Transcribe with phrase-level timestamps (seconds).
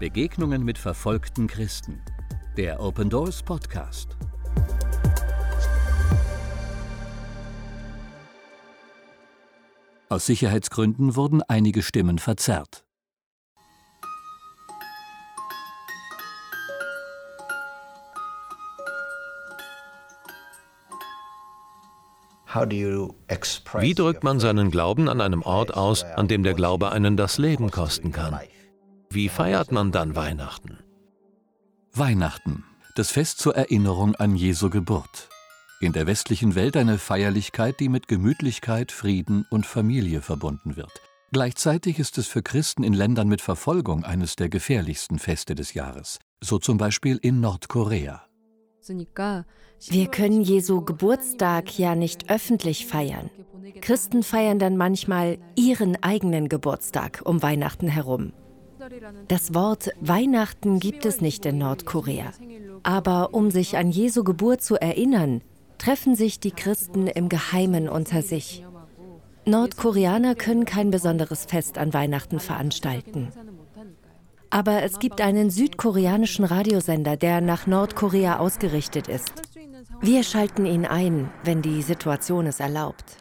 [0.00, 2.00] Begegnungen mit verfolgten Christen.
[2.56, 4.16] Der Open Doors Podcast.
[10.08, 12.86] Aus Sicherheitsgründen wurden einige Stimmen verzerrt.
[22.54, 27.36] Wie drückt man seinen Glauben an einem Ort aus, an dem der Glaube einen das
[27.36, 28.40] Leben kosten kann?
[29.12, 30.78] Wie feiert man dann Weihnachten?
[31.92, 32.62] Weihnachten,
[32.94, 35.28] das Fest zur Erinnerung an Jesu Geburt.
[35.80, 40.92] In der westlichen Welt eine Feierlichkeit, die mit Gemütlichkeit, Frieden und Familie verbunden wird.
[41.32, 46.20] Gleichzeitig ist es für Christen in Ländern mit Verfolgung eines der gefährlichsten Feste des Jahres,
[46.40, 48.22] so zum Beispiel in Nordkorea.
[49.88, 53.28] Wir können Jesu Geburtstag ja nicht öffentlich feiern.
[53.80, 58.32] Christen feiern dann manchmal ihren eigenen Geburtstag um Weihnachten herum.
[59.28, 62.32] Das Wort Weihnachten gibt es nicht in Nordkorea.
[62.82, 65.42] Aber um sich an Jesu Geburt zu erinnern,
[65.78, 68.64] treffen sich die Christen im Geheimen unter sich.
[69.46, 73.28] Nordkoreaner können kein besonderes Fest an Weihnachten veranstalten.
[74.50, 79.32] Aber es gibt einen südkoreanischen Radiosender, der nach Nordkorea ausgerichtet ist.
[80.00, 83.19] Wir schalten ihn ein, wenn die Situation es erlaubt.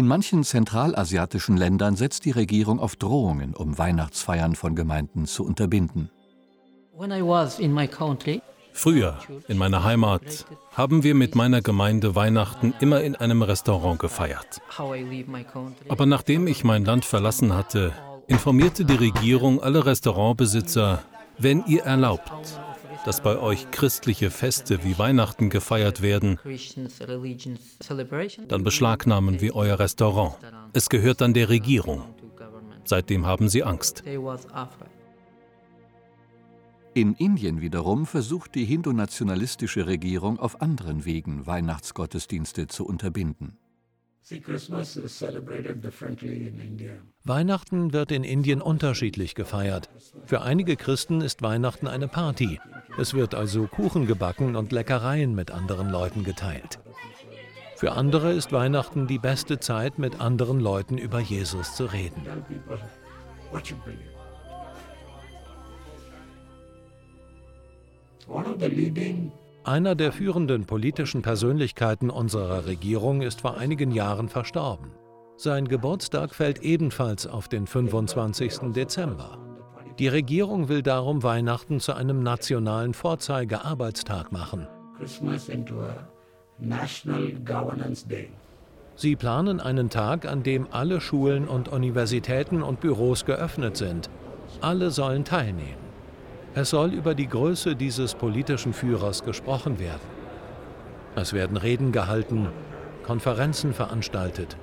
[0.00, 6.08] In manchen zentralasiatischen Ländern setzt die Regierung auf Drohungen, um Weihnachtsfeiern von Gemeinden zu unterbinden.
[8.72, 14.62] Früher, in meiner Heimat, haben wir mit meiner Gemeinde Weihnachten immer in einem Restaurant gefeiert.
[15.90, 17.92] Aber nachdem ich mein Land verlassen hatte,
[18.26, 21.02] informierte die Regierung alle Restaurantbesitzer,
[21.36, 22.58] wenn ihr erlaubt,
[23.04, 26.38] dass bei euch christliche Feste wie Weihnachten gefeiert werden,
[28.48, 30.36] dann beschlagnahmen wir euer Restaurant.
[30.72, 32.04] Es gehört dann der Regierung.
[32.84, 34.02] Seitdem haben sie Angst.
[36.92, 43.56] In Indien wiederum versucht die hindu-nationalistische Regierung auf anderen Wegen Weihnachtsgottesdienste zu unterbinden.
[47.24, 49.88] Weihnachten wird in Indien unterschiedlich gefeiert.
[50.24, 52.60] Für einige Christen ist Weihnachten eine Party.
[52.98, 56.78] Es wird also Kuchen gebacken und Leckereien mit anderen Leuten geteilt.
[57.76, 62.22] Für andere ist Weihnachten die beste Zeit, mit anderen Leuten über Jesus zu reden.
[69.64, 74.90] Einer der führenden politischen Persönlichkeiten unserer Regierung ist vor einigen Jahren verstorben.
[75.36, 78.72] Sein Geburtstag fällt ebenfalls auf den 25.
[78.74, 79.38] Dezember.
[80.00, 84.66] Die Regierung will darum Weihnachten zu einem nationalen Vorzeigearbeitstag machen.
[88.96, 94.08] Sie planen einen Tag, an dem alle Schulen und Universitäten und Büros geöffnet sind.
[94.62, 95.90] Alle sollen teilnehmen.
[96.54, 100.00] Es soll über die Größe dieses politischen Führers gesprochen werden.
[101.14, 102.48] Es werden Reden gehalten,
[103.04, 104.56] Konferenzen veranstaltet.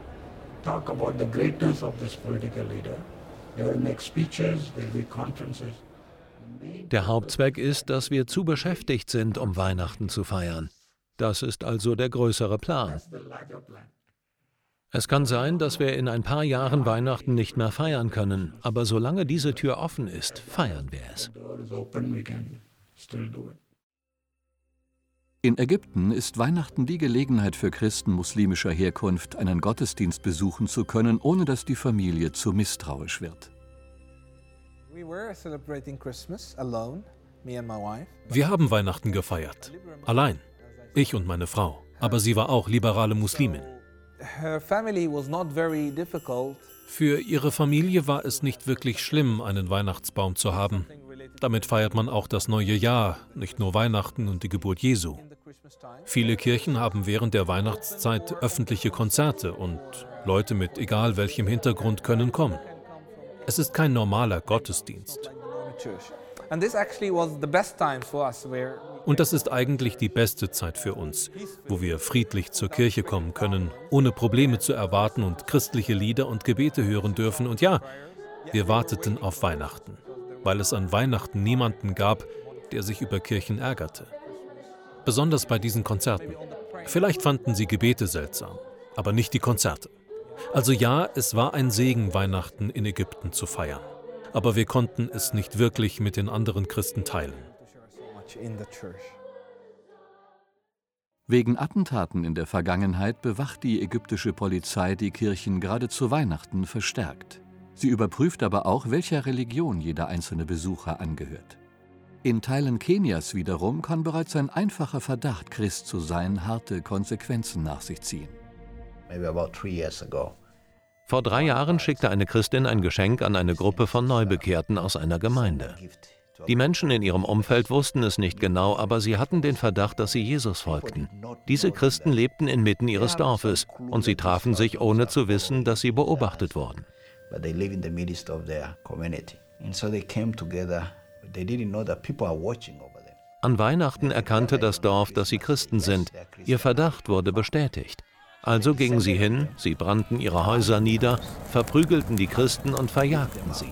[6.91, 10.69] Der Hauptzweck ist, dass wir zu beschäftigt sind, um Weihnachten zu feiern.
[11.17, 13.01] Das ist also der größere Plan.
[14.91, 18.85] Es kann sein, dass wir in ein paar Jahren Weihnachten nicht mehr feiern können, aber
[18.85, 21.31] solange diese Tür offen ist, feiern wir es.
[25.43, 31.19] In Ägypten ist Weihnachten die Gelegenheit für Christen muslimischer Herkunft, einen Gottesdienst besuchen zu können,
[31.21, 33.51] ohne dass die Familie zu misstrauisch wird.
[38.29, 39.71] Wir haben Weihnachten gefeiert,
[40.07, 40.39] allein,
[40.95, 43.61] ich und meine Frau, aber sie war auch liberale Muslimin.
[46.87, 50.87] Für ihre Familie war es nicht wirklich schlimm, einen Weihnachtsbaum zu haben.
[51.39, 55.17] Damit feiert man auch das neue Jahr, nicht nur Weihnachten und die Geburt Jesu.
[56.05, 59.79] Viele Kirchen haben während der Weihnachtszeit öffentliche Konzerte und
[60.25, 62.57] Leute mit egal welchem Hintergrund können kommen.
[63.45, 65.31] Es ist kein normaler Gottesdienst.
[69.05, 71.31] Und das ist eigentlich die beste Zeit für uns,
[71.67, 76.43] wo wir friedlich zur Kirche kommen können, ohne Probleme zu erwarten und christliche Lieder und
[76.43, 77.47] Gebete hören dürfen.
[77.47, 77.79] Und ja,
[78.51, 79.97] wir warteten auf Weihnachten,
[80.43, 82.25] weil es an Weihnachten niemanden gab,
[82.71, 84.07] der sich über Kirchen ärgerte.
[85.05, 86.35] Besonders bei diesen Konzerten.
[86.85, 88.57] Vielleicht fanden sie Gebete seltsam,
[88.95, 89.89] aber nicht die Konzerte.
[90.53, 93.81] Also ja, es war ein Segen, Weihnachten in Ägypten zu feiern.
[94.33, 97.33] Aber wir konnten es nicht wirklich mit den anderen Christen teilen.
[101.29, 107.41] Wegen Attentaten in der Vergangenheit bewacht die ägyptische Polizei die Kirchen gerade zu Weihnachten verstärkt.
[107.77, 111.59] Sie überprüft aber auch, welcher Religion jeder einzelne Besucher angehört.
[112.23, 117.81] In Teilen Kenias wiederum kann bereits ein einfacher Verdacht, Christ zu sein, harte Konsequenzen nach
[117.81, 118.29] sich ziehen.
[121.05, 125.19] Vor drei Jahren schickte eine Christin ein Geschenk an eine Gruppe von Neubekehrten aus einer
[125.19, 125.75] Gemeinde.
[126.47, 130.13] Die Menschen in ihrem Umfeld wussten es nicht genau, aber sie hatten den Verdacht, dass
[130.13, 131.09] sie Jesus folgten.
[131.47, 135.91] Diese Christen lebten inmitten ihres Dorfes und sie trafen sich, ohne zu wissen, dass sie
[135.91, 136.83] beobachtet wurden.
[143.41, 146.11] An Weihnachten erkannte das Dorf, dass sie Christen sind.
[146.45, 148.03] Ihr Verdacht wurde bestätigt.
[148.41, 151.19] Also gingen sie hin, sie brannten ihre Häuser nieder,
[151.51, 153.71] verprügelten die Christen und verjagten sie.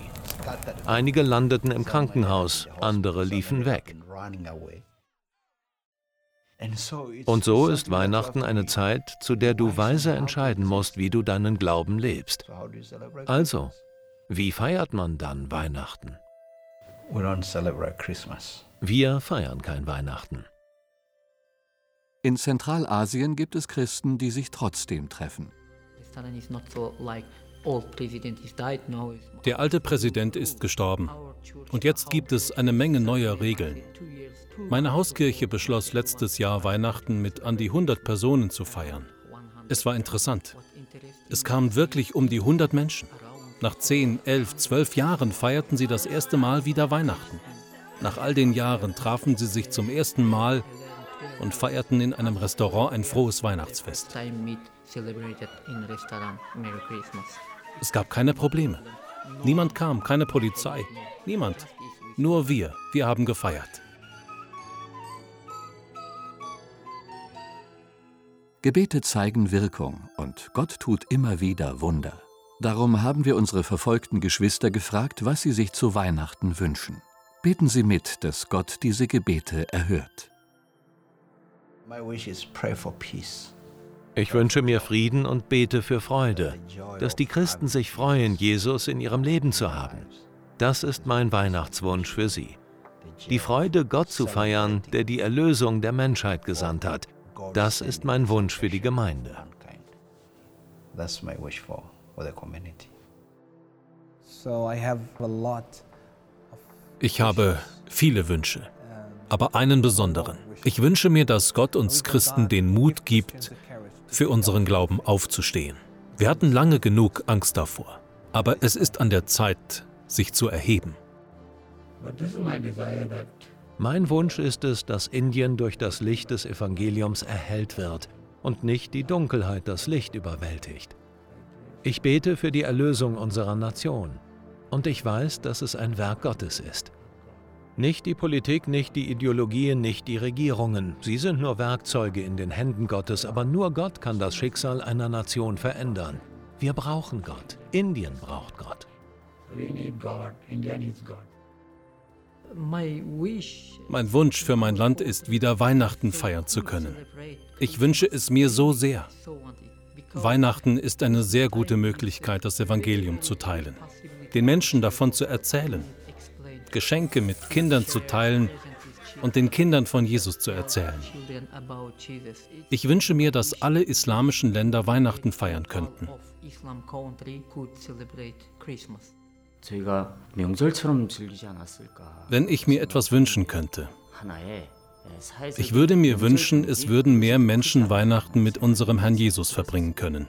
[0.84, 3.96] Einige landeten im Krankenhaus, andere liefen weg.
[7.26, 11.58] Und so ist Weihnachten eine Zeit, zu der du weise entscheiden musst, wie du deinen
[11.58, 12.50] Glauben lebst.
[13.26, 13.70] Also,
[14.28, 16.16] wie feiert man dann Weihnachten?
[18.80, 20.44] Wir feiern kein Weihnachten.
[22.22, 25.52] In Zentralasien gibt es Christen, die sich trotzdem treffen.
[29.44, 31.10] Der alte Präsident ist gestorben
[31.72, 33.82] und jetzt gibt es eine Menge neuer Regeln.
[34.70, 39.06] Meine Hauskirche beschloss letztes Jahr Weihnachten mit an die 100 Personen zu feiern.
[39.68, 40.56] Es war interessant.
[41.28, 43.08] Es kamen wirklich um die 100 Menschen.
[43.60, 47.40] Nach 10, 11, 12 Jahren feierten sie das erste Mal wieder Weihnachten.
[48.00, 50.62] Nach all den Jahren trafen sie sich zum ersten Mal
[51.40, 54.14] und feierten in einem Restaurant ein frohes Weihnachtsfest.
[57.80, 58.82] Es gab keine Probleme.
[59.44, 60.84] Niemand kam, keine Polizei,
[61.24, 61.66] niemand.
[62.16, 63.82] Nur wir, wir haben gefeiert.
[68.62, 72.20] Gebete zeigen Wirkung und Gott tut immer wieder Wunder.
[72.58, 77.02] Darum haben wir unsere verfolgten Geschwister gefragt, was sie sich zu Weihnachten wünschen.
[77.42, 80.30] Beten Sie mit, dass Gott diese Gebete erhört.
[84.18, 86.54] Ich wünsche mir Frieden und bete für Freude,
[87.00, 89.98] dass die Christen sich freuen, Jesus in ihrem Leben zu haben.
[90.56, 92.56] Das ist mein Weihnachtswunsch für sie.
[93.28, 97.08] Die Freude, Gott zu feiern, der die Erlösung der Menschheit gesandt hat.
[97.52, 99.36] Das ist mein Wunsch für die Gemeinde.
[107.00, 108.66] Ich habe viele Wünsche,
[109.28, 110.38] aber einen besonderen.
[110.64, 113.52] Ich wünsche mir, dass Gott uns Christen den Mut gibt,
[114.06, 115.76] für unseren Glauben aufzustehen.
[116.18, 118.00] Wir hatten lange genug Angst davor,
[118.32, 120.94] aber es ist an der Zeit, sich zu erheben.
[123.78, 128.08] Mein Wunsch ist es, dass Indien durch das Licht des Evangeliums erhellt wird
[128.42, 130.96] und nicht die Dunkelheit das Licht überwältigt.
[131.82, 134.18] Ich bete für die Erlösung unserer Nation
[134.70, 136.90] und ich weiß, dass es ein Werk Gottes ist.
[137.78, 140.96] Nicht die Politik, nicht die Ideologien, nicht die Regierungen.
[141.02, 145.10] Sie sind nur Werkzeuge in den Händen Gottes, aber nur Gott kann das Schicksal einer
[145.10, 146.18] Nation verändern.
[146.58, 147.58] Wir brauchen Gott.
[147.72, 148.86] Indien braucht Gott.
[152.54, 156.96] Mein Wunsch für mein Land ist, wieder Weihnachten feiern zu können.
[157.58, 159.06] Ich wünsche es mir so sehr.
[160.14, 163.76] Weihnachten ist eine sehr gute Möglichkeit, das Evangelium zu teilen,
[164.32, 165.84] den Menschen davon zu erzählen,
[166.72, 168.50] Geschenke mit Kindern zu teilen
[169.22, 171.00] und den Kindern von Jesus zu erzählen.
[172.70, 176.08] Ich wünsche mir, dass alle islamischen Länder Weihnachten feiern könnten.
[182.28, 183.88] Wenn ich mir etwas wünschen könnte,
[185.56, 190.28] ich würde mir wünschen, es würden mehr Menschen Weihnachten mit unserem Herrn Jesus verbringen können.